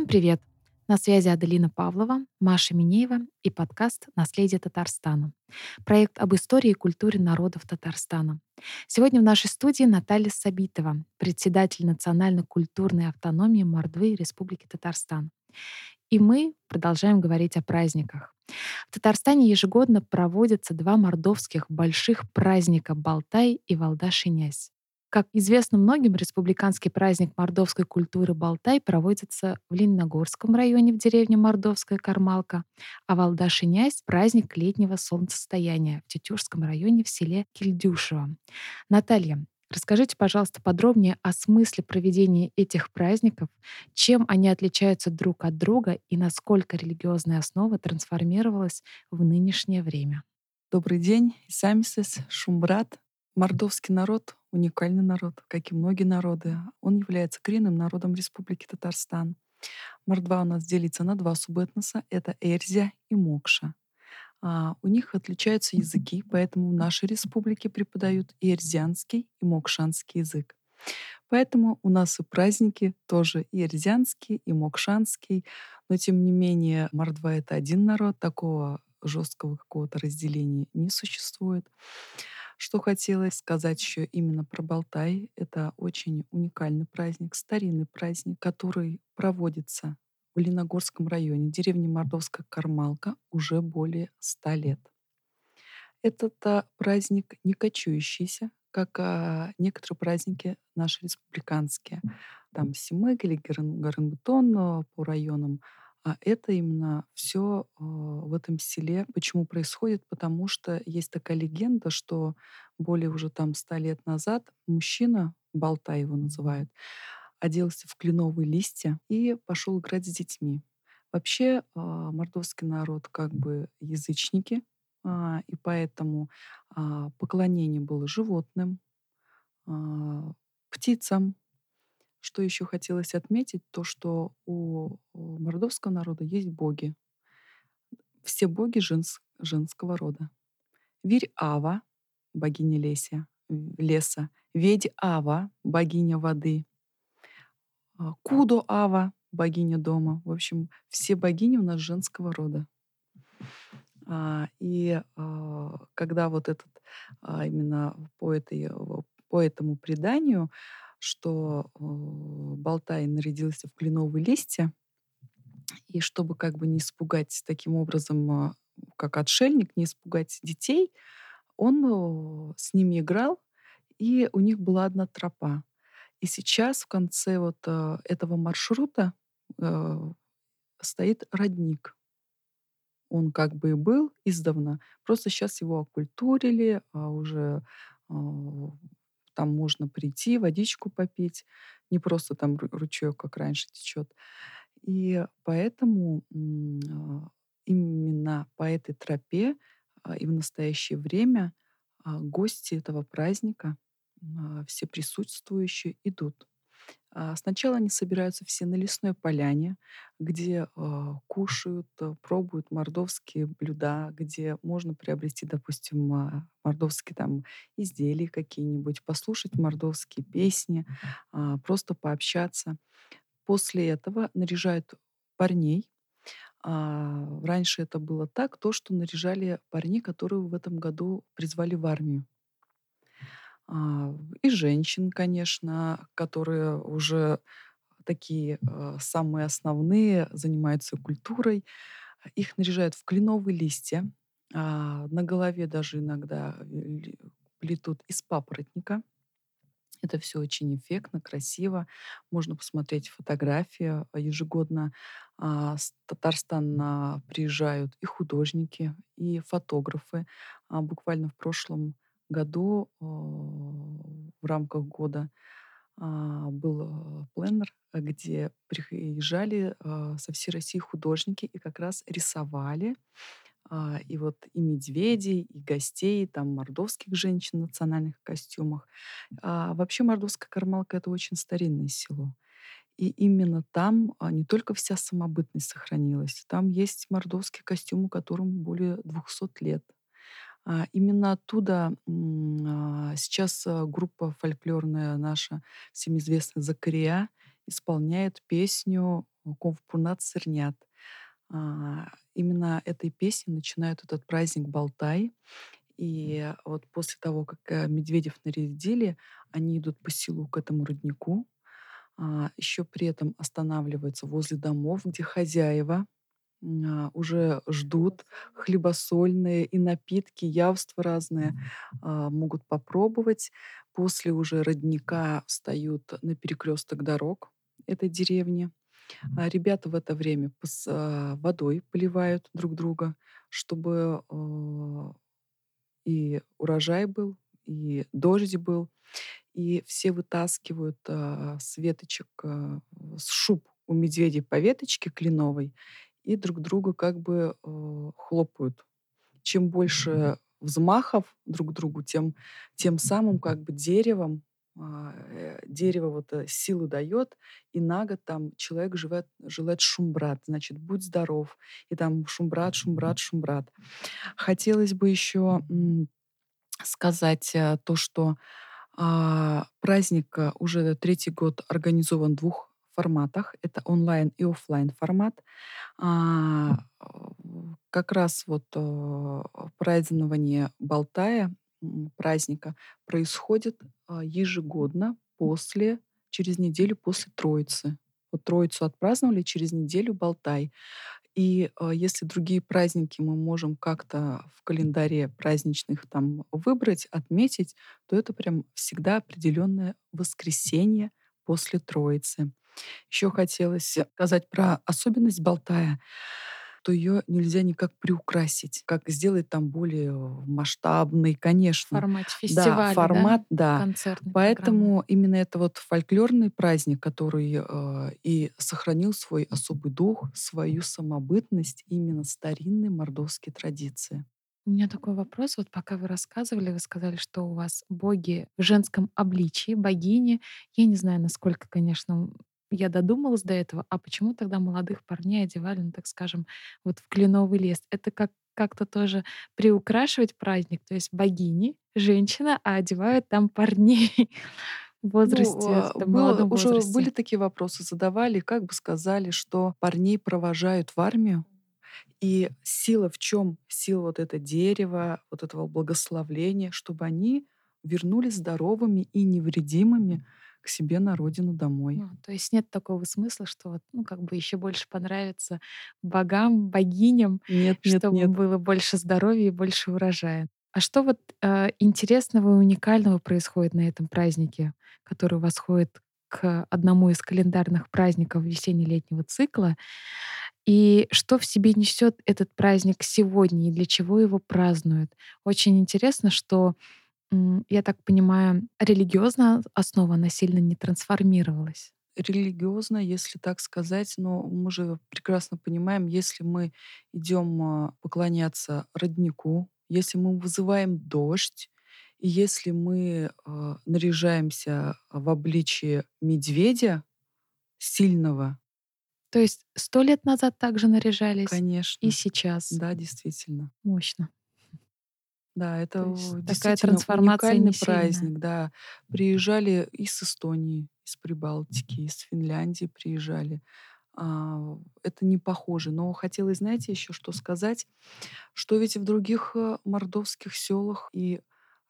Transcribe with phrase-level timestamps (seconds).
[0.00, 0.40] Всем привет!
[0.88, 5.30] На связи Аделина Павлова, Маша Минеева и подкаст «Наследие Татарстана».
[5.84, 8.40] Проект об истории и культуре народов Татарстана.
[8.86, 15.32] Сегодня в нашей студии Наталья Сабитова, председатель Национальной культурной автономии Мордвы Республики Татарстан.
[16.08, 18.34] И мы продолжаем говорить о праздниках.
[18.88, 24.70] В Татарстане ежегодно проводятся два мордовских больших праздника Балтай и Валда-Шинясь.
[25.10, 31.98] Как известно многим, республиканский праздник мордовской культуры Балтай проводится в Лениногорском районе в деревне Мордовская
[31.98, 32.62] Кармалка,
[33.08, 38.30] а Валда-Шинясь— праздник летнего солнцестояния в Тетюрском районе в селе Кильдюшево.
[38.88, 43.48] Наталья, Расскажите, пожалуйста, подробнее о смысле проведения этих праздников,
[43.94, 50.24] чем они отличаются друг от друга и насколько религиозная основа трансформировалась в нынешнее время.
[50.72, 52.98] Добрый день, Исамисес, Шумбрат.
[53.36, 56.58] Мордовский народ— уникальный народ, как и многие народы.
[56.80, 59.36] Он является коренным народом Республики Татарстан.
[60.06, 63.74] Мордва у нас делится на два субэтноса— это Эрзия и Мокша.
[64.42, 70.56] А, у них отличаются языки, поэтому в нашей республике преподают и эрзианский, и мокшанский язык.
[71.28, 75.44] Поэтому у нас и праздники тоже и эрзианский, и мокшанский,
[75.88, 81.66] но тем не менее Мордва— это один народ, такого жесткого какого-то разделения не существует.
[82.62, 85.30] Что хотелось сказать еще именно про Балтай.
[85.34, 89.96] Это очень уникальный праздник, старинный праздник, который проводится
[90.34, 94.78] в Леногорском районе, деревне Мордовская Кармалка, уже более ста лет.
[96.02, 102.02] Этот а, праздник не кочующийся, как а, некоторые праздники наши республиканские.
[102.52, 105.62] Там Симэг или Гаранбетон а, по районам.
[106.04, 109.06] А это именно все а, в этом селе.
[109.14, 110.02] Почему происходит?
[110.08, 112.34] Потому что есть такая легенда, что
[112.78, 116.70] более уже там ста лет назад мужчина, Болта его называют,
[117.40, 120.62] оделся в кленовые листья и пошел играть с детьми.
[121.12, 124.62] Вообще а, мордовский народ как бы язычники,
[125.04, 126.30] а, и поэтому
[126.74, 128.78] а, поклонение было животным,
[130.70, 131.34] птицам.
[132.20, 134.96] Что еще хотелось отметить, то что у
[135.70, 136.94] мордовского народа есть боги.
[138.22, 140.30] Все боги женс, женского рода.
[141.04, 141.82] Вирь Ава,
[142.34, 144.30] богиня леса, леса.
[144.54, 146.66] Ведь Ава, богиня воды.
[147.98, 150.20] А, Кудо Ава, богиня дома.
[150.24, 152.66] В общем, все богини у нас женского рода.
[154.06, 156.68] А, и а, когда вот этот
[157.22, 158.68] именно по, этой,
[159.28, 160.50] по этому преданию,
[160.98, 164.72] что Болтай нарядился в кленовые листья,
[165.88, 168.54] и чтобы как бы не испугать таким образом,
[168.96, 170.92] как отшельник, не испугать детей,
[171.56, 173.40] он с ними играл,
[173.98, 175.62] и у них была одна тропа.
[176.20, 179.14] И сейчас в конце вот э, этого маршрута
[179.60, 180.12] э,
[180.80, 181.96] стоит родник.
[183.08, 187.62] Он как бы и был издавна, просто сейчас его окультурили, а уже
[188.10, 188.14] э,
[189.34, 191.46] там можно прийти, водичку попить,
[191.90, 194.12] не просто там ручеек, как раньше течет.
[194.82, 197.28] И поэтому э,
[197.66, 199.56] именно по этой тропе
[200.04, 201.52] э, и в настоящее время
[202.04, 203.76] э, гости этого праздника
[204.22, 206.46] а, все присутствующие идут.
[207.12, 209.76] А, сначала они собираются все на лесной поляне,
[210.18, 210.66] где
[211.26, 211.88] кушают,
[212.20, 217.44] пробуют мордовские блюда, где можно приобрести, допустим, мордовские там
[217.78, 220.84] изделия какие-нибудь, послушать мордовские песни,
[221.64, 222.76] просто пообщаться.
[223.50, 224.94] После этого наряжают
[225.36, 225.90] парней.
[226.64, 231.86] А, раньше это было так, то, что наряжали парней, которые в этом году призвали в
[231.86, 232.26] армию.
[233.66, 234.12] А,
[234.42, 237.40] и женщин, конечно, которые уже
[238.04, 241.64] такие э, самые основные, занимаются культурой.
[242.36, 244.10] Их наряжают в кленовые листья.
[244.54, 246.56] А, на голове даже иногда
[247.60, 249.02] плетут из папоротника.
[250.02, 251.86] Это все очень эффектно, красиво.
[252.30, 254.04] Можно посмотреть фотографии.
[254.18, 254.92] Ежегодно
[255.36, 260.26] а, с Татарстана приезжают и художники, и фотографы.
[260.68, 261.94] А, буквально в прошлом
[262.30, 265.28] году а, в рамках года
[265.98, 269.74] а, был а, пленер, где приезжали
[270.16, 272.94] со всей России художники и как раз рисовали
[274.08, 278.88] и вот и медведей, и гостей, там мордовских женщин в национальных костюмах.
[279.42, 282.34] А вообще Мордовская Кармалка— это очень старинное село.
[282.96, 289.64] И именно там не только вся самобытность сохранилась, там есть мордовский костюм, которому более 200
[289.64, 289.84] лет.
[290.66, 295.62] А, именно оттуда а, сейчас а, группа фольклорная наша,
[295.92, 297.30] всем известная «Закария»,
[297.66, 299.26] исполняет песню
[299.58, 300.76] Ковпунат сырнят.
[301.50, 305.34] Именно этой песней начинают этот праздник Балтай.
[305.98, 309.18] И вот после того, как э, медведев нарядили,
[309.50, 311.46] они идут по селу к этому роднику,
[312.16, 316.06] а, еще при этом останавливаются возле домов, где хозяева
[316.62, 321.54] а, уже ждут хлебосольные и напитки, явства разные
[322.02, 323.52] а, могут попробовать.
[323.92, 327.52] После уже родника встают на перекресток дорог
[327.86, 328.70] этой деревни.
[329.36, 333.14] А ребята в это время с водой поливают друг друга,
[333.48, 334.22] чтобы
[336.04, 337.36] и урожай был,
[337.66, 338.88] и дождь был
[339.54, 342.80] и все вытаскивают а, с веточек, а,
[343.16, 345.74] с шуб у медведей по веточке кленовой
[346.24, 348.86] и друг друга как бы а, хлопают.
[349.42, 352.34] Чем больше взмахов друг другу, тем,
[352.76, 354.42] тем самым как бы деревом
[355.66, 357.36] дерево вот э, силу дает,
[357.72, 361.56] и на год там человек живет, желает шумбрат, значит, будь здоров.
[361.90, 363.70] И там шумбрат, шумбрат, шумбрат.
[364.36, 365.62] Хотелось бы еще
[366.82, 368.36] сказать э, то, что
[368.96, 373.54] а, праздник э, уже третий год организован в двух форматах.
[373.62, 375.42] Это онлайн и офлайн формат.
[375.98, 376.78] А,
[377.90, 379.42] как раз вот э,
[379.78, 381.52] празднование Балтая,
[382.16, 382.74] праздника,
[383.06, 385.98] происходит а, ежегодно после,
[386.30, 387.96] через неделю после Троицы.
[388.32, 390.72] Вот Троицу отпраздновали, через неделю Болтай.
[391.34, 398.16] И э, если другие праздники мы можем как-то в календаре праздничных там выбрать, отметить, то
[398.16, 401.10] это прям всегда определенное воскресенье
[401.44, 402.50] после Троицы.
[403.10, 406.00] Еще хотелось сказать про особенность Болтая
[406.82, 411.98] то ее нельзя никак приукрасить, как сделать там более масштабный, конечно.
[411.98, 413.78] Формат фестиваля, да, формат, да.
[413.78, 413.84] да.
[413.84, 415.04] Концертной Поэтому программы.
[415.08, 422.24] именно это вот фольклорный праздник, который э, и сохранил свой особый дух, свою самобытность, именно
[422.24, 424.24] старинные мордовские традиции.
[424.66, 425.56] У меня такой вопрос.
[425.56, 430.40] Вот пока вы рассказывали, вы сказали, что у вас боги в женском обличии, богини.
[430.76, 432.30] Я не знаю, насколько, конечно,
[432.70, 436.46] я додумалась до этого, а почему тогда молодых парней одевали, ну, так скажем,
[436.84, 437.82] вот в кленовый лес?
[437.90, 439.24] Это как как-то тоже
[439.54, 444.12] приукрашивать праздник, то есть богини, женщина, а одевают там парней
[445.02, 446.92] в ну, возрасте, ну, в молодом уже возрасте.
[446.92, 451.46] были такие вопросы, задавали, как бы сказали, что парней провожают в армию,
[452.20, 453.56] и сила в чем?
[453.68, 457.46] Сила вот это дерева, вот этого благословления, чтобы они
[457.82, 460.26] вернулись здоровыми и невредимыми
[460.60, 461.96] к себе на родину домой.
[461.96, 465.60] Ну, то есть нет такого смысла, что вот, ну, как бы еще больше понравится
[466.02, 468.30] богам, богиням, нет, нет, чтобы нет.
[468.30, 470.48] было больше здоровья и больше урожая.
[470.72, 477.10] А что вот э, интересного и уникального происходит на этом празднике, который восходит к одному
[477.10, 479.76] из календарных праздников весенне-летнего цикла?
[480.66, 485.10] И что в себе несет этот праздник сегодня и для чего его празднуют?
[485.44, 486.74] Очень интересно, что
[487.68, 491.92] я так понимаю, религиозная основа, она сильно не трансформировалась.
[492.16, 496.72] Религиозно, если так сказать, но мы же прекрасно понимаем, если мы
[497.12, 501.70] идем а, поклоняться роднику, если мы вызываем дождь,
[502.18, 507.02] и если мы э, наряжаемся в обличие медведя
[507.78, 508.58] сильного.
[509.30, 511.48] То есть сто лет назад также наряжались?
[511.48, 512.06] Конечно.
[512.06, 512.70] И сейчас?
[512.70, 513.72] Да, действительно.
[513.82, 514.28] Мощно.
[515.54, 516.14] Да, это
[516.46, 518.72] такая трансформация уникальный праздник, да.
[519.08, 523.60] Приезжали из Эстонии, из Прибалтики, из Финляндии приезжали.
[524.14, 525.90] А, это не похоже.
[525.90, 527.86] Но хотелось, знаете, еще что сказать,
[528.54, 531.40] что ведь в других э, мордовских селах и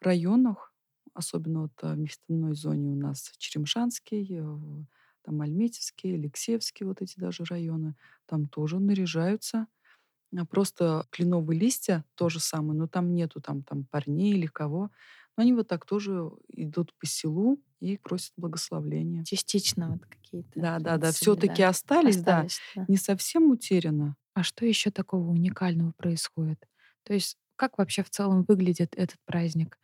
[0.00, 0.72] районах,
[1.12, 4.84] особенно вот э, в нефтяной зоне у нас Черемшанский, э,
[5.22, 7.94] там Альметьевский, Алексеевский, вот эти даже районы,
[8.26, 9.66] там тоже наряжаются а
[10.48, 14.90] просто кленовые листья то же самое, но там нету там, там парней или кого.
[15.36, 19.24] Но они вот так тоже идут по селу и просят благословения.
[19.24, 20.50] Частично вот какие-то.
[20.54, 21.12] Да, да, да.
[21.12, 21.70] Все-таки да.
[21.70, 22.82] остались, остались да.
[22.82, 22.86] да.
[22.88, 24.16] Не совсем утеряно.
[24.34, 26.66] А что еще такого уникального происходит?
[27.04, 29.78] То есть как вообще в целом выглядит этот праздник?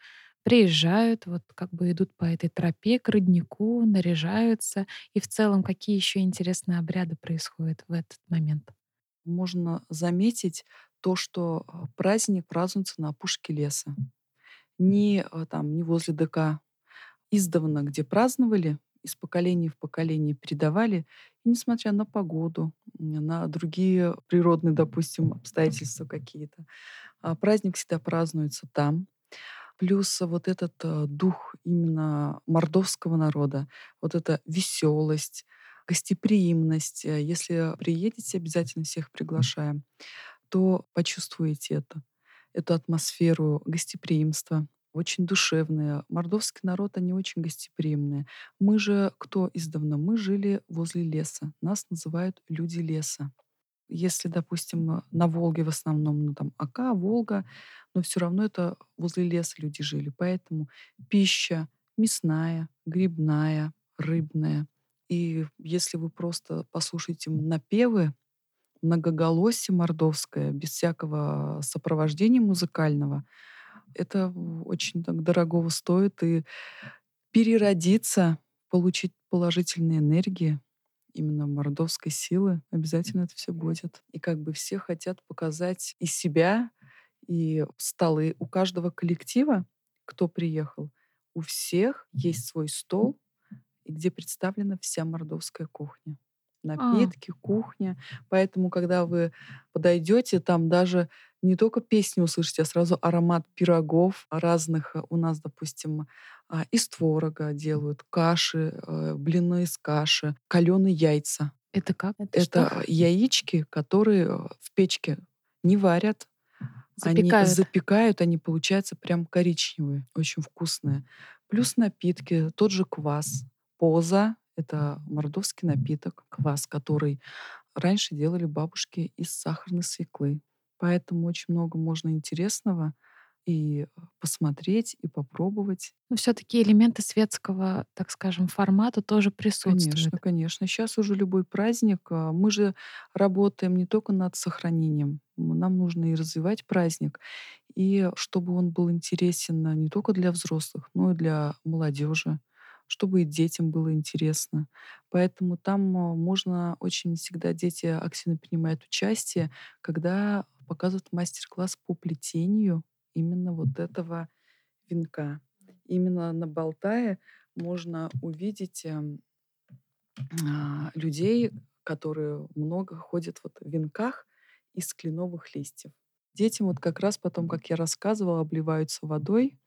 [0.45, 4.87] Приезжают, вот как бы идут по этой тропе к роднику, наряжаются.
[5.13, 8.71] И в целом какие еще интересные обряды происходят в этот момент?
[9.27, 10.65] Можно заметить
[11.01, 13.95] то, что а, праздник празднуется на опушке леса.
[14.79, 16.61] Не а, там, не возле ДК.
[17.31, 21.07] Издавна, где праздновали, из поколения в поколение передавали,
[21.45, 26.65] и несмотря на погоду, на другие природные, допустим, обстоятельства какие-то,
[27.21, 29.07] а, праздник всегда празднуется там.
[29.77, 30.75] Плюс вот этот
[31.15, 33.69] дух именно мордовского народа,
[34.01, 35.45] вот эта веселость,
[35.87, 37.05] гостеприимность.
[37.05, 39.85] Э, если приедете, обязательно всех приглашаем,
[40.49, 42.03] то почувствуете это,
[42.53, 46.05] эту атмосферу гостеприимства, очень душевные.
[46.09, 48.27] Мордовский народ, они очень гостеприимные.
[48.59, 49.99] Мы же кто издавна?
[49.99, 51.53] Мы жили возле леса.
[51.61, 53.31] Нас называют люди леса.
[53.89, 57.45] Если, допустим, на Волге в основном, ну там Ака, Волга,
[57.95, 60.11] но все равно это возле леса люди жили.
[60.17, 60.69] Поэтому
[61.09, 64.67] пища мясная, грибная, рыбная.
[65.09, 68.15] И если вы просто послушаете напевы,
[68.83, 73.25] многоголосие мордовское, без всякого сопровождения музыкального,
[73.95, 76.23] это очень так дорогого стоит.
[76.23, 76.45] И
[77.31, 78.39] переродиться,
[78.71, 80.61] получить положительные энергии,
[81.15, 84.03] именно мордовской силы, обязательно это все будет.
[84.13, 86.71] И как бы все хотят показать и себя,
[87.27, 89.67] и столы у каждого коллектива,
[90.05, 90.91] кто приехал,
[91.35, 93.19] у всех есть свой стол,
[93.89, 96.17] где представлена вся мордовская кухня.
[96.65, 96.93] А.
[96.93, 97.97] Напитки, кухня.
[98.29, 99.33] Поэтому, когда вы
[99.73, 101.09] подойдете, там даже
[101.43, 104.97] не только песни услышите, а сразу аромат пирогов разных.
[105.09, 106.09] У нас, допустим,
[106.49, 111.53] а, из творога делают, каши, э, блины из каши, каленые яйца.
[111.73, 112.15] Это как?
[112.19, 112.83] Это, Это что?
[112.87, 115.19] яички, которые э, в печке
[115.63, 116.27] не варят,
[116.97, 117.35] запекают.
[117.35, 121.05] Они запекают, они получаются прям коричневые, очень вкусные.
[121.49, 123.45] Плюс напитки, тот же квас,
[123.79, 127.21] поза, это мордовский напиток, квас, который
[127.75, 130.41] раньше делали бабушки из сахарной свеклы.
[130.79, 132.95] Поэтому очень много можно интересного
[133.47, 133.87] и
[134.21, 135.95] посмотреть, и попробовать.
[136.11, 139.95] Но все-таки элементы светского, так скажем, формата тоже присутствуют.
[139.95, 140.67] Конечно, конечно.
[140.67, 142.01] Сейчас уже любой праздник.
[142.11, 142.75] А, мы же
[143.15, 145.21] работаем не только над сохранением.
[145.37, 147.21] Нам нужно и развивать праздник,
[147.75, 152.41] и чтобы он был интересен не только для взрослых, но и для молодежи
[152.87, 154.69] чтобы и детям было интересно.
[155.11, 159.51] Поэтому там а, можно очень всегда дети активно принимают участие,
[159.81, 162.83] когда показывают мастер-класс по плетению
[163.15, 164.29] именно вот этого
[164.89, 165.41] венка.
[165.87, 167.19] Именно на Балтае
[167.57, 169.21] можно увидеть эм,
[170.31, 171.53] а, людей,
[171.85, 174.27] которые много ходят вот в венках
[174.75, 175.93] из кленовых листьев.
[176.35, 179.59] Детям вот как раз потом, как я рассказывала, обливаются водой,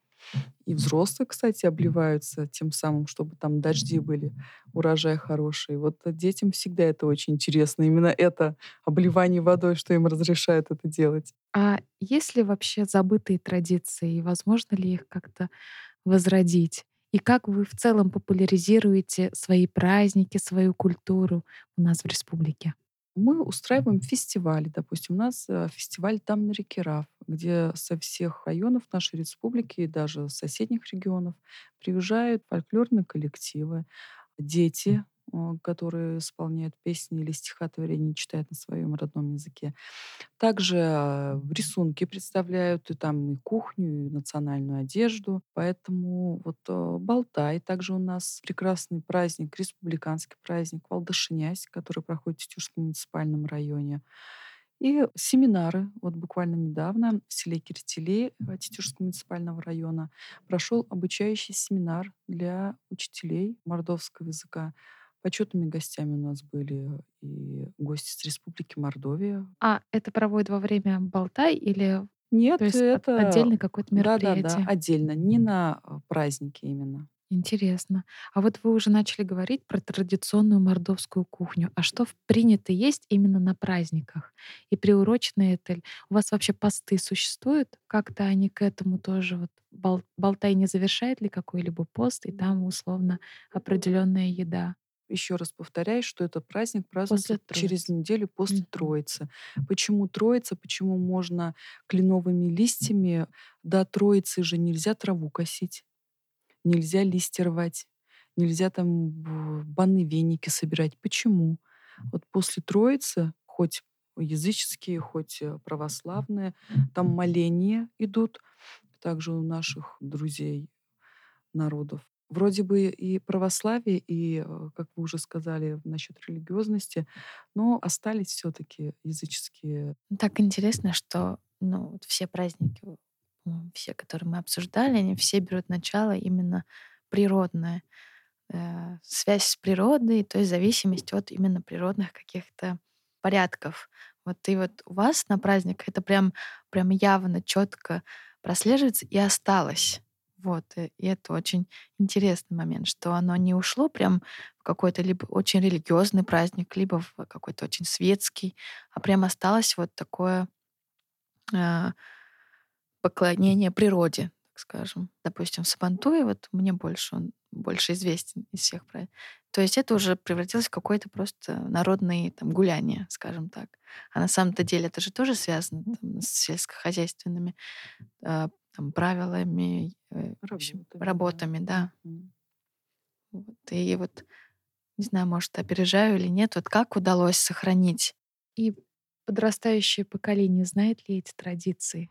[0.66, 4.32] и взрослые, кстати, обливаются тем самым, чтобы там дожди были,
[4.72, 5.76] урожай хороший.
[5.78, 7.82] Вот детям всегда это очень интересно.
[7.84, 11.34] Именно это обливание водой, что им разрешают это делать.
[11.54, 14.16] А есть ли вообще забытые традиции?
[14.16, 15.48] И возможно ли их как-то
[16.04, 16.84] возродить?
[17.12, 21.44] И как вы в целом популяризируете свои праздники, свою культуру
[21.78, 22.74] у нас в республике?
[23.16, 24.68] Мы устраиваем фестивали.
[24.68, 29.80] Допустим, у нас э, фестиваль там на реке Раф, где со всех районов нашей республики
[29.82, 31.34] и даже соседних регионов
[31.80, 33.84] приезжают фольклорные коллективы,
[34.38, 35.04] дети,
[35.62, 39.74] которые исполняют песни или стихотворения, читают на своем родном языке.
[40.38, 45.42] Также э, рисунки представляют и там и кухню, и национальную одежду.
[45.54, 47.60] Поэтому вот э, Болтай.
[47.60, 54.00] Также у нас прекрасный праздник, республиканский праздник Валдашинясь, который проходит в Тетюшском муниципальном районе.
[54.80, 55.90] И семинары.
[56.00, 60.10] Вот буквально недавно в селе Киртиле Тетюшского муниципального района
[60.48, 64.72] прошел обучающий семинар для учителей мордовского языка.
[65.22, 69.46] Почетными гостями у нас были и гости с Республики Мордовия.
[69.60, 74.62] А это проводят во время Болтай или Нет, То есть это отдельно какое-то мероприятие?
[74.64, 77.08] Да-да-да, отдельно, не на а, праздники именно.
[77.32, 78.04] Интересно.
[78.34, 81.70] А вот вы уже начали говорить про традиционную мордовскую кухню.
[81.76, 84.34] А что принято есть именно на праздниках?
[84.70, 85.76] И приурочено это
[86.08, 87.78] У вас вообще посты существуют?
[87.86, 92.64] Как-то они к этому тоже вот Бол- Болтай не завершает ли какой-либо пост, и там
[92.64, 93.20] условно
[93.52, 94.74] определенная еда?
[95.10, 98.66] Еще раз повторяю, что этот праздник празднуется через неделю после Мгм.
[98.70, 99.28] Троицы.
[99.68, 100.56] Почему Троица?
[100.56, 101.54] Почему можно
[101.86, 103.26] кленовыми листьями?
[103.62, 105.84] До Троицы же нельзя траву косить,
[106.64, 107.86] нельзя листья рвать,
[108.36, 109.10] нельзя там
[109.64, 110.98] банные веники собирать.
[111.00, 111.58] Почему?
[112.12, 113.82] Вот после Троицы, хоть
[114.18, 116.54] языческие, хоть э, православные,
[116.94, 118.40] там моления идут,
[119.00, 120.70] также у наших друзей
[121.54, 127.06] народов вроде бы и православие, и, э, как вы уже сказали, насчет религиозности,
[127.54, 129.96] но остались все-таки языческие.
[130.18, 132.96] Так интересно, что ну, вот все праздники,
[133.74, 136.64] все, которые мы обсуждали, они все берут начало именно
[137.10, 137.82] природное.
[138.52, 142.78] Э, связь с природой, то есть зависимость от именно природных каких-то
[143.20, 143.88] порядков.
[144.24, 146.32] Вот и вот у вас на праздниках это прям,
[146.70, 148.02] прям явно, четко
[148.42, 150.02] прослеживается и осталось
[150.42, 151.66] Вот, э, и это очень
[151.98, 154.22] интересный момент, что оно не ушло прям
[154.58, 158.56] в какой-то либо очень религиозный праздник, либо в какой-то очень светский,
[158.92, 160.48] а прям осталось вот такое
[161.54, 161.92] а,
[163.02, 165.10] поклонение природе, так скажем.
[165.24, 169.16] Допустим, в Сабантуе, вот мне больше он больше известен из всех праздников.
[169.50, 173.68] То есть это уже превратилось в какое-то просто народное там, гуляние, скажем так.
[174.12, 177.56] А на самом-то деле это же тоже связано там, с сельскохозяйственными
[178.22, 181.92] э, там, правилами, э, в общем, Работами, да.
[182.04, 182.32] работами,
[183.32, 183.32] да.
[183.32, 183.56] Вот.
[183.70, 184.24] И вот,
[184.98, 188.14] не знаю, может, опережаю или нет, вот как удалось сохранить
[188.56, 188.74] И
[189.26, 192.10] подрастающее поколение знает ли эти традиции?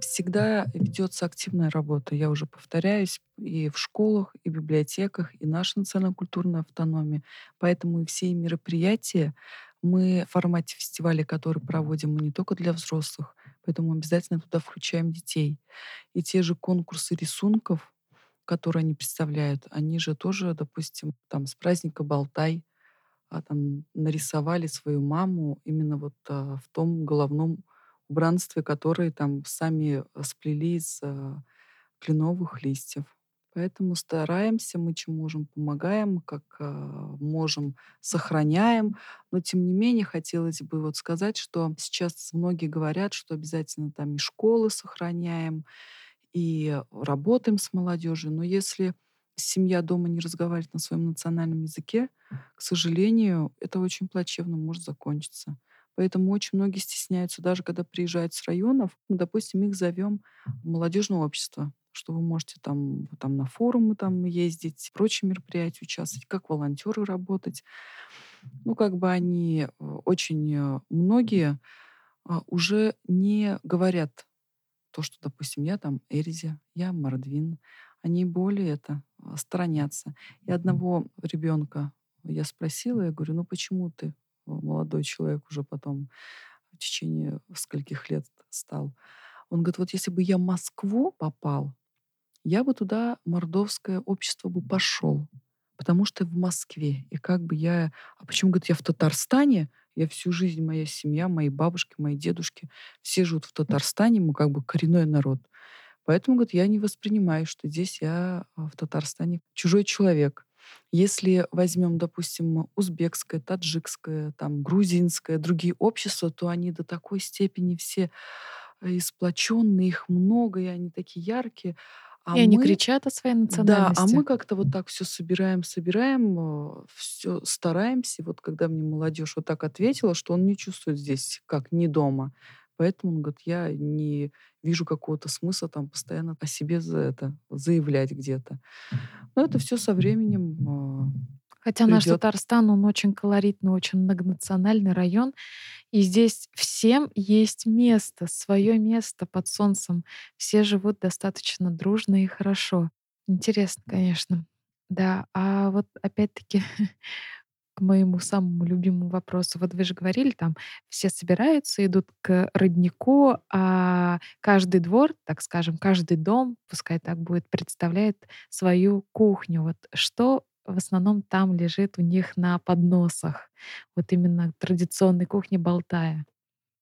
[0.00, 5.78] Всегда ведется активная работа, я уже повторяюсь, и в школах, и в библиотеках, и наша
[5.80, 7.22] национально-культурная автономия.
[7.58, 9.34] Поэтому и все мероприятия
[9.82, 13.34] мы в формате фестиваля, который проводим, мы не только для взрослых,
[13.64, 15.58] поэтому обязательно туда включаем детей.
[16.14, 17.92] И те же конкурсы рисунков,
[18.44, 22.64] которые они представляют, они же тоже, допустим, там с праздника Болтай
[23.28, 27.64] а, там нарисовали свою маму именно вот а, в том головном
[28.08, 31.42] убранстве, которое там сами сплели из а,
[32.00, 33.04] кленовых листьев.
[33.52, 38.96] Поэтому стараемся, мы чем можем, помогаем, как а, можем, сохраняем.
[39.32, 44.14] Но тем не менее хотелось бы вот сказать, что сейчас многие говорят, что обязательно там
[44.14, 45.64] и школы сохраняем,
[46.32, 48.32] и работаем с молодежью.
[48.32, 48.94] Но если
[49.36, 52.08] семья дома не разговаривает на своем национальном языке,
[52.54, 55.56] к сожалению, это очень плачевно может закончиться.
[55.96, 61.18] Поэтому очень многие стесняются, даже когда приезжают с районов, мы, допустим, их зовем в молодежное
[61.18, 67.04] общество, что вы можете там, там на форумы там ездить, прочие мероприятия участвовать, как волонтеры
[67.04, 67.64] работать.
[68.64, 71.58] Ну, как бы они э, очень э, многие
[72.24, 74.26] а, уже не говорят
[74.90, 77.58] то, что, допустим, я там Эрзи, я Мордвин.
[78.02, 79.02] Они более это
[79.36, 80.14] сторонятся.
[80.46, 84.14] И одного ребенка я спросила, я говорю, ну почему ты,
[84.46, 86.08] молодой человек, уже потом
[86.72, 88.94] в течение скольких лет стал?
[89.48, 91.74] Он говорит, вот если бы я в Москву попал,
[92.44, 95.26] я бы туда, мордовское общество бы пошел,
[95.76, 97.06] потому что в Москве.
[97.10, 97.92] И как бы я...
[98.18, 102.68] А почему, говорит, я в Татарстане, я всю жизнь, моя семья, мои бабушки, мои дедушки,
[103.02, 105.40] все живут в Татарстане, мы как бы коренной народ.
[106.04, 110.46] Поэтому, говорит, я не воспринимаю, что здесь я а, в Татарстане чужой человек.
[110.92, 118.10] Если возьмем, допустим, узбекское, таджикское, там, грузинское, другие общества, то они до такой степени все
[118.80, 121.76] э, сплоченные, их много, и они такие яркие.
[122.32, 123.94] А и они кричат о своей национальности.
[123.96, 128.22] Да, а мы как-то вот так все собираем, собираем, э, все стараемся.
[128.24, 132.32] Вот когда мне молодежь вот так ответила, что он не чувствует здесь как не дома.
[132.76, 138.10] Поэтому он говорит, я не вижу какого-то смысла там постоянно о себе за это заявлять
[138.12, 138.58] где-то.
[139.36, 141.12] Но это все со временем
[141.60, 145.32] Хотя наш Татарстан, он очень колоритный, очень многонациональный район.
[145.92, 150.04] И здесь всем есть место, свое место под солнцем.
[150.36, 152.90] Все живут достаточно дружно и хорошо.
[153.28, 154.46] Интересно, конечно.
[154.88, 156.62] Да, а вот опять-таки
[157.74, 159.58] к моему самому любимому вопросу.
[159.58, 160.56] Вот вы же говорили, там
[160.88, 167.48] все собираются, идут к роднику, а каждый двор, так скажем, каждый дом, пускай так будет,
[167.48, 168.16] представляет
[168.48, 169.62] свою кухню.
[169.62, 173.50] Вот что в основном там лежит у них на подносах?
[173.96, 176.26] Вот именно традиционной кухни Балтая.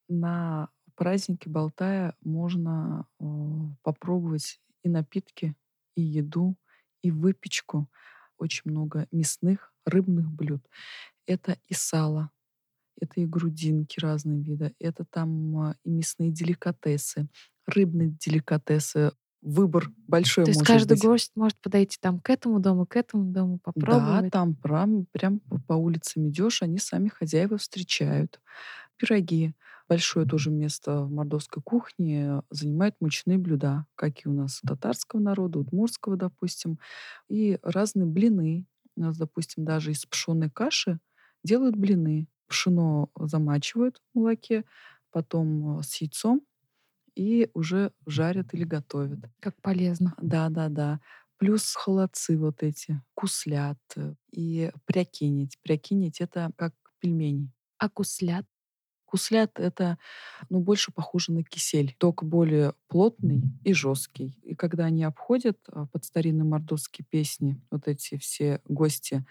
[0.08, 3.24] На празднике Балтая можно э,
[3.82, 5.54] попробовать и напитки,
[5.94, 6.56] и еду,
[7.02, 7.88] и выпечку.
[8.36, 10.62] Очень много мясных, рыбных блюд.
[11.26, 12.30] Это и сало,
[13.00, 17.28] это и грудинки разные вида, это там а, и мясные деликатесы,
[17.66, 19.12] рыбные деликатесы.
[19.42, 21.02] Выбор большой То есть каждый быть.
[21.02, 24.32] гость может подойти там к этому дому, к этому дому, Да, попробовать.
[24.32, 28.40] там прям, прям по улицам идешь, они сами хозяева встречают.
[28.96, 29.54] Пироги.
[29.88, 35.20] Большое тоже место в мордовской кухне занимают мучные блюда, как и у нас у татарского
[35.20, 36.78] народа, удмуртского, допустим,
[37.28, 38.66] и разные блины.
[38.96, 41.00] У нас, допустим, даже из пшеной каши
[41.44, 42.28] делают блины.
[42.48, 44.64] Пшено замачивают в молоке,
[45.10, 46.42] потом э, с яйцом
[47.18, 49.18] и уже жарят или готовят.
[49.40, 50.14] Как полезно.
[50.22, 51.00] Да-да-да.
[51.36, 55.58] Плюс холодцы вот эти, куслят э, и прякинить.
[55.62, 57.50] Прякинить— это как пельмени.
[57.78, 58.46] А куслят?
[59.04, 59.98] Куслят— это,
[60.48, 64.38] ну, больше похоже на кисель, только более плотный и жесткий.
[64.44, 69.24] И когда они обходят а, под старинные мордовские песни, вот эти все гости,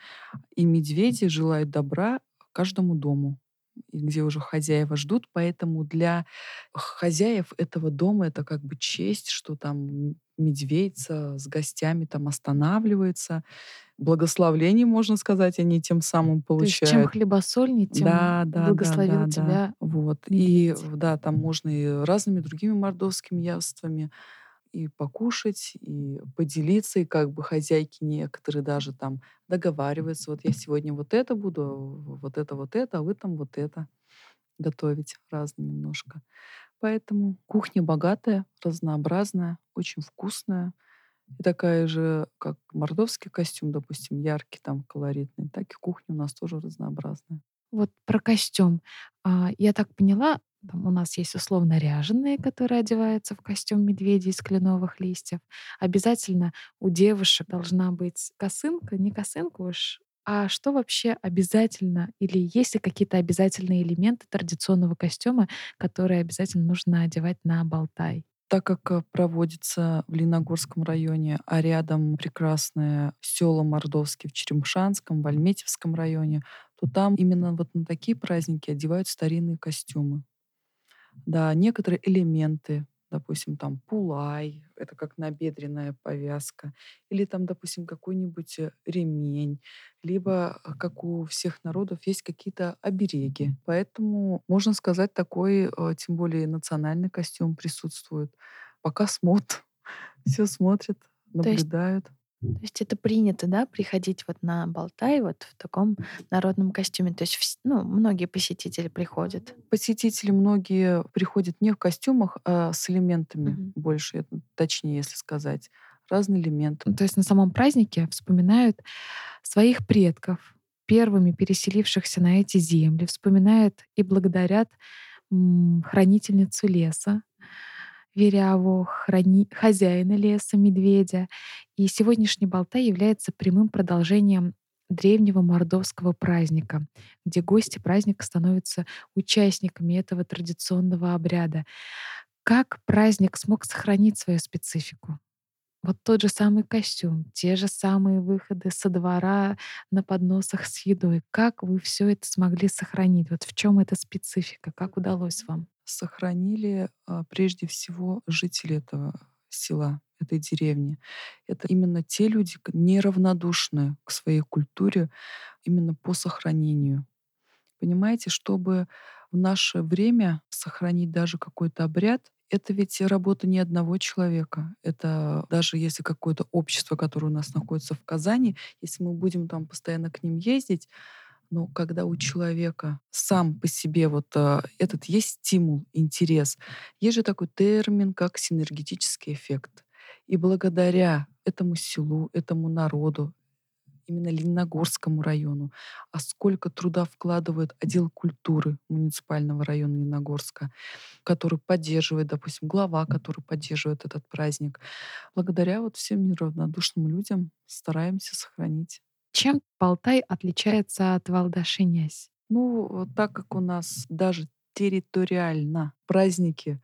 [0.58, 2.20] и медведи желают добра
[2.52, 3.40] каждому дому.
[3.92, 6.26] И где уже хозяева ждут, поэтому для
[6.74, 13.44] хозяев этого дома это как бы честь, что там медведь с гостями там останавливается.
[13.98, 16.80] Благословление, можно сказать, они тем самым получают.
[16.80, 19.46] То есть чем хлебосольнее, тем да, да, благословил да, да, тебя.
[19.48, 19.74] Да.
[19.80, 20.20] Вот.
[20.30, 20.80] Медведь.
[20.80, 24.12] И да, там можно и разными другими мордовскими явствами
[24.78, 30.94] и покушать, и поделиться, и как бы хозяйки некоторые даже там договариваются, вот я сегодня
[30.94, 33.88] вот это буду, вот это, вот это, а вы там вот это
[34.60, 36.22] готовить разное немножко.
[36.80, 40.74] Поэтому кухня богатая, разнообразная, очень вкусная.
[41.40, 46.34] И такая же, как мордовский костюм, допустим, яркий, там, колоритный, так и кухня у нас
[46.34, 47.42] тоже разнообразная.
[47.72, 48.82] Вот про костюм.
[49.24, 54.30] А, я так поняла, там у нас есть условно ряженые, которые одеваются в костюм медведя
[54.30, 55.40] из кленовых листьев.
[55.80, 62.74] Обязательно у девушек должна быть косынка, не косынка уж, а что вообще обязательно или есть
[62.74, 68.26] ли какие-то обязательные элементы традиционного костюма, которые обязательно нужно одевать на Болтай?
[68.50, 75.28] Так как э, проводится в Леногорском районе, а рядом прекрасное село Мордовский в Черемшанском, в
[75.28, 76.42] Альметьевском районе,
[76.80, 80.24] то там именно вот на такие праздники одевают старинные костюмы.
[81.26, 86.74] Да, некоторые элементы, допустим, там пулай, это как набедренная повязка,
[87.10, 89.62] или там, допустим, какой-нибудь э, ремень,
[90.04, 93.54] либо, э, как у всех народов, есть какие-то обереги.
[93.66, 98.34] Поэтому, можно сказать, такой, э, тем более национальный костюм присутствует.
[98.82, 99.64] Пока смотрят,
[100.26, 100.98] все смотрят,
[101.34, 102.12] наблюдают.
[102.42, 105.98] То есть это принято, да, приходить вот на Болтай вот в таком
[106.30, 107.12] народном костюме.
[107.14, 109.56] То есть, ну, многие посетители приходят.
[109.70, 113.72] Посетители многие приходят не в костюмах, а с элементами mm-hmm.
[113.76, 115.72] больше, точнее, если сказать.
[116.10, 116.94] Разные элементы.
[116.94, 118.80] То есть на самом празднике вспоминают
[119.42, 124.70] своих предков, первыми переселившихся на эти земли, вспоминают и благодарят
[125.30, 127.24] хранительницу леса,
[128.18, 129.48] Веряву, храни...
[129.52, 131.28] хозяина леса, медведя.
[131.76, 134.56] И сегодняшний Болтай является прямым продолжением
[134.90, 136.88] древнего мордовского праздника,
[137.26, 141.64] где гости праздника становятся участниками этого традиционного обряда.
[142.42, 145.20] Как праздник смог сохранить свою специфику?
[145.84, 149.60] Вот тот же самый костюм, те же самые выходы со двора
[149.92, 151.22] на подносах с едой.
[151.30, 153.30] Как вы все это смогли сохранить?
[153.30, 154.72] Вот в чем эта специфика?
[154.76, 155.68] Как удалось вам?
[155.90, 159.14] Сохранили а, прежде всего жители этого
[159.50, 161.00] села, этой деревни.
[161.48, 165.10] Это именно те люди, неравнодушные к своей культуре
[165.64, 167.06] именно по сохранению.
[167.80, 168.88] Понимаете, чтобы
[169.32, 174.74] в наше время сохранить даже какой-то обряд, это ведь работа не одного человека.
[174.82, 179.68] Это даже если какое-то общество, которое у нас находится в Казани, если мы будем там
[179.68, 180.88] постоянно к ним ездить,
[181.50, 186.58] но когда у человека сам по себе вот а, этот есть стимул, интерес,
[187.00, 189.86] есть же такой термин, как синергетический эффект.
[190.28, 193.34] И благодаря этому селу, этому народу,
[194.08, 195.72] именно Лениногорскому району,
[196.12, 200.72] а сколько труда вкладывает отдел культуры муниципального района Лениногорска,
[201.24, 204.80] который поддерживает, допустим, глава, который поддерживает этот праздник.
[205.36, 209.02] Благодаря вот всем неравнодушным людям стараемся сохранить.
[209.38, 212.32] Чем Болтай отличается от Валдашинясь?
[212.50, 216.82] Ну, так как у нас даже территориально праздники,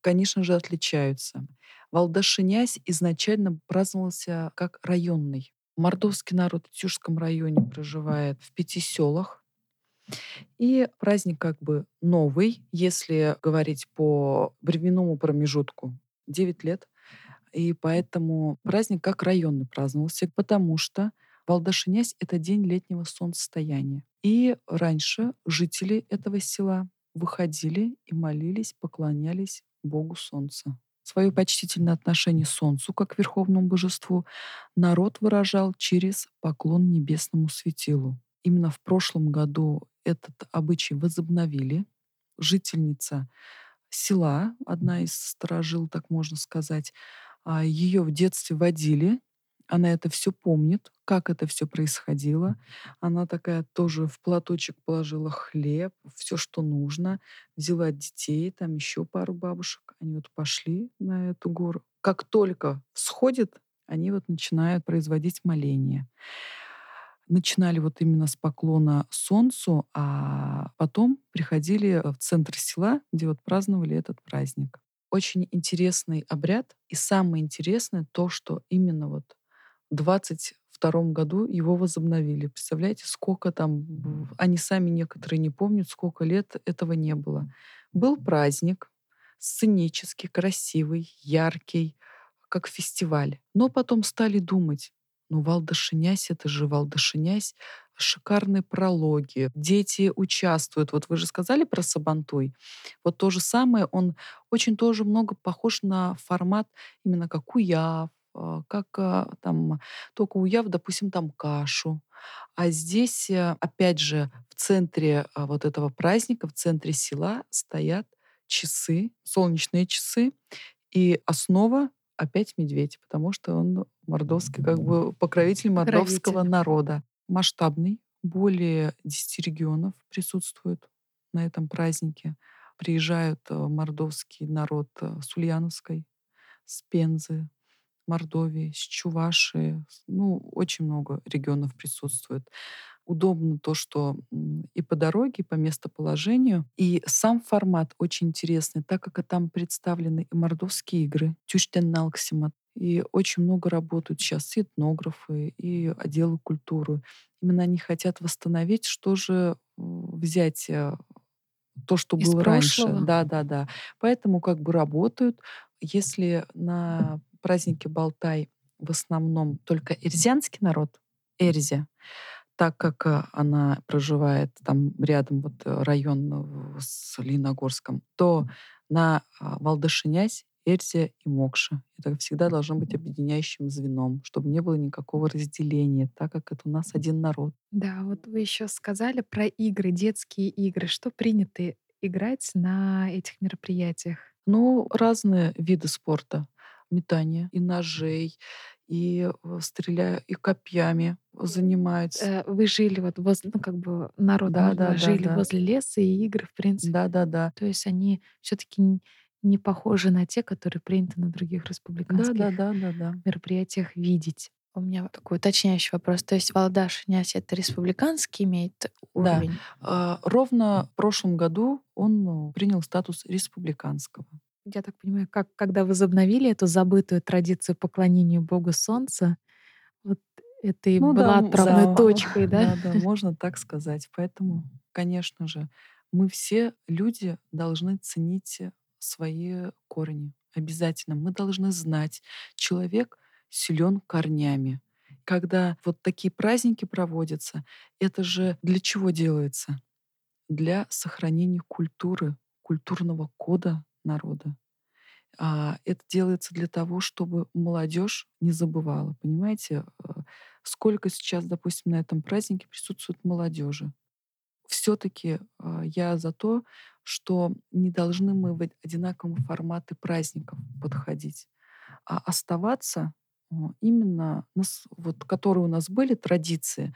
[0.00, 1.44] конечно же, отличаются.
[1.90, 5.52] Валдашинясь изначально праздновался как районный.
[5.76, 9.44] Мордовский народ в Тюжском районе проживает в пяти селах.
[10.56, 16.88] И праздник как бы новый, если говорить по временному промежутку, 9 лет.
[17.52, 21.10] И поэтому праздник как районный праздновался, потому что
[21.48, 24.04] Балдашинясь— это день летнего солнцестояния.
[24.22, 30.78] И раньше жители этого села выходили и молились, поклонялись Богу Солнца.
[31.02, 34.26] Свое почтительное отношение Солнцу, как верховному божеству,
[34.76, 38.20] народ выражал через поклон небесному светилу.
[38.42, 41.86] Именно в прошлом году этот обычай возобновили.
[42.36, 43.26] Жительница
[43.88, 46.92] села, одна из сторожил, так можно сказать,
[47.42, 49.22] а, ее в детстве водили
[49.68, 52.56] она это все помнит, как это все происходило.
[53.00, 57.20] Она такая тоже в платочек положила хлеб, все, что нужно,
[57.56, 59.94] взяла детей, там еще пару бабушек.
[60.00, 61.82] Они вот пошли на эту гору.
[62.00, 63.54] Как только всходит,
[63.86, 66.08] они вот начинают производить моление.
[67.28, 73.96] Начинали вот именно с поклона солнцу, а потом приходили в центр села, где вот праздновали
[73.96, 74.78] этот праздник.
[75.10, 76.74] Очень интересный обряд.
[76.88, 79.24] И самое интересное то, что именно вот
[79.90, 82.46] 22 втором году его возобновили.
[82.46, 87.52] Представляете, сколько там, они сами некоторые не помнят, сколько лет этого не было.
[87.92, 88.90] Был праздник,
[89.38, 91.96] сценический, красивый, яркий,
[92.48, 93.40] как фестиваль.
[93.54, 94.92] Но потом стали думать,
[95.30, 97.56] ну, Валдашинясь, это же Валдашинясь,
[97.96, 100.92] шикарные прологи, дети участвуют.
[100.92, 102.54] Вот вы же сказали про Сабантуй.
[103.04, 104.14] Вот то же самое, он
[104.50, 106.68] очень тоже много похож на формат
[107.04, 109.80] именно как Уяв, как а, там
[110.14, 112.00] только Уяв, допустим, там кашу.
[112.54, 118.06] А здесь, э, опять же, в центре а, вот этого праздника, в центре села стоят
[118.46, 120.32] часы, солнечные часы,
[120.90, 126.50] и основа опять медведь, потому что он мордовский, как бы покровитель мордовского покровитель.
[126.50, 127.04] народа.
[127.28, 130.88] Масштабный, более 10 регионов присутствуют
[131.32, 132.34] на этом празднике.
[132.76, 136.04] Приезжают э, мордовский народ э, с Ульяновской,
[136.64, 137.48] с Пензы,
[138.08, 139.84] Мордовии, с Чувашии.
[140.08, 142.42] Ну, очень много регионов присутствует.
[143.06, 144.16] Удобно то, что
[144.74, 146.66] и по дороге, и по местоположению.
[146.76, 153.02] И сам формат очень интересный, так как там представлены и мордовские игры, Тюштен Налксимат, и
[153.12, 157.02] очень много работают сейчас и этнографы, и отделы культуры.
[157.40, 160.94] Именно они хотят восстановить, что же взять э,
[161.86, 162.90] то, что Из было прошлого.
[162.90, 163.06] раньше.
[163.06, 163.68] Да, да, да.
[164.00, 165.40] Поэтому как бы работают.
[165.80, 171.00] Если на празднике Балтай в основном только эрзянский народ,
[171.38, 171.86] Эрзя,
[172.56, 178.48] так как э, она проживает там рядом вот э, район с Леногорском, то
[178.90, 181.82] на а, Валдашинясь Эрзия и Мокша.
[181.98, 186.70] Это всегда должно быть объединяющим звеном, чтобы не было никакого разделения, так как это у
[186.70, 187.54] нас один народ.
[187.70, 190.86] Да, вот вы еще сказали про игры, детские игры.
[190.86, 194.18] Что принято играть на этих мероприятиях?
[194.48, 196.46] Ну, разные виды спорта
[196.90, 198.38] метания и ножей,
[198.86, 202.24] и э, стреляя, и копьями занимаются.
[202.24, 205.36] Э, вы жили вот возле, ну, как бы народ да, да, жили да, да.
[205.36, 206.92] возле леса, и игры, в принципе.
[206.92, 207.52] Да, да, да.
[207.56, 209.00] То есть они все-таки
[209.42, 213.14] не похожи на те, которые принято на других республиканских да, да, да, да, да.
[213.26, 214.50] мероприятиях видеть.
[214.78, 216.22] У меня такой уточняющий вопрос.
[216.22, 219.58] То есть Валдаш Нясь это республиканский имеет уровень?
[219.80, 220.20] Да.
[220.22, 224.26] Ровно в прошлом году он ну, принял статус республиканского
[224.74, 229.36] я так понимаю, как когда возобновили эту забытую традицию поклонения Богу Солнца,
[230.04, 230.20] вот
[230.62, 232.76] это и ну, была да, отправной да, точкой, да?
[232.82, 234.08] Да, да, можно так сказать.
[234.14, 235.68] Поэтому, конечно же,
[236.12, 238.60] мы все люди должны ценить
[238.98, 240.32] свои корни.
[240.54, 241.14] Обязательно.
[241.14, 242.22] Мы должны знать,
[242.54, 243.18] человек
[243.50, 244.80] силен корнями.
[245.24, 247.64] Когда вот такие праздники проводятся,
[248.00, 249.80] это же для чего делается?
[250.48, 254.56] Для сохранения культуры, культурного кода народа.
[255.38, 259.14] А, это делается для того, чтобы молодежь не забывала.
[259.20, 260.22] Понимаете, а,
[260.62, 263.92] сколько сейчас, допустим, на этом празднике присутствует молодежи.
[264.66, 266.64] Все-таки а, я за то,
[267.02, 271.48] что не должны мы в одинаковом форматы праздников подходить,
[272.04, 273.12] а оставаться
[273.80, 274.44] именно,
[274.96, 276.94] вот, которые у нас были традиции,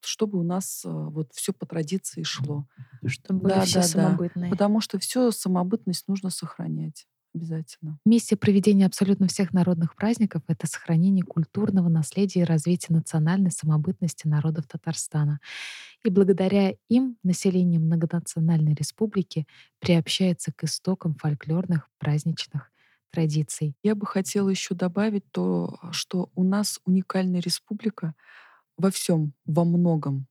[0.00, 2.66] чтобы у нас вот все по традиции шло.
[3.06, 4.44] Чтобы да, все да, самобытные.
[4.46, 4.50] Да.
[4.50, 7.06] Потому что все самобытность нужно сохранять.
[7.36, 7.98] Обязательно.
[8.04, 14.68] Миссия проведения абсолютно всех народных праздников— это сохранение культурного наследия и развитие национальной самобытности народов
[14.68, 15.40] Татарстана.
[16.04, 19.48] И благодаря им население многонациональной республики
[19.80, 22.70] приобщается к истокам фольклорных праздничных
[23.14, 23.76] традиций.
[23.84, 28.14] Я бы хотела еще добавить то, что у нас уникальная республика
[28.76, 30.26] во всем, во многом.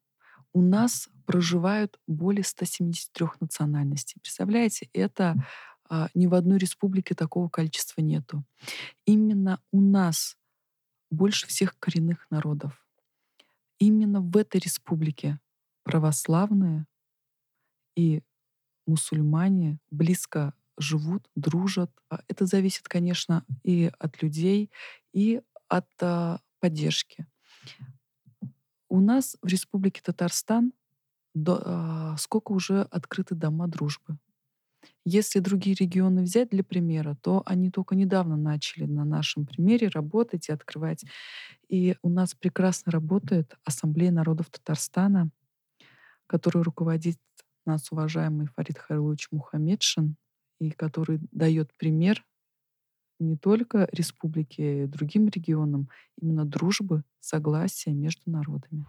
[0.51, 4.19] У нас проживают более 173 национальностей.
[4.19, 5.35] Представляете, это
[5.89, 8.43] а, ни в одной республике такого количества нету.
[9.05, 10.35] Именно у нас
[11.09, 12.85] больше всех коренных народов.
[13.79, 15.39] Именно в этой республике
[15.83, 16.85] православные
[17.95, 18.23] и
[18.85, 21.91] мусульмане близко живут, дружат.
[22.09, 24.71] А это зависит, конечно, и от людей,
[25.13, 27.27] и от а, поддержки.
[28.89, 30.73] У нас в Республике Татарстан
[31.33, 34.17] до, а, сколько уже открыты дома дружбы.
[35.05, 40.49] Если другие регионы взять для примера, то они только недавно начали на нашем примере работать
[40.49, 41.05] и открывать.
[41.69, 45.29] И у нас прекрасно работает Ассамблея народов Татарстана,
[46.27, 47.17] которую руководит
[47.65, 50.15] нас уважаемый Фарид Харлович Мухаммедшин,
[50.67, 52.25] и который дает пример
[53.19, 58.85] не только республике, другим регионам, именно дружбы, согласия между народами.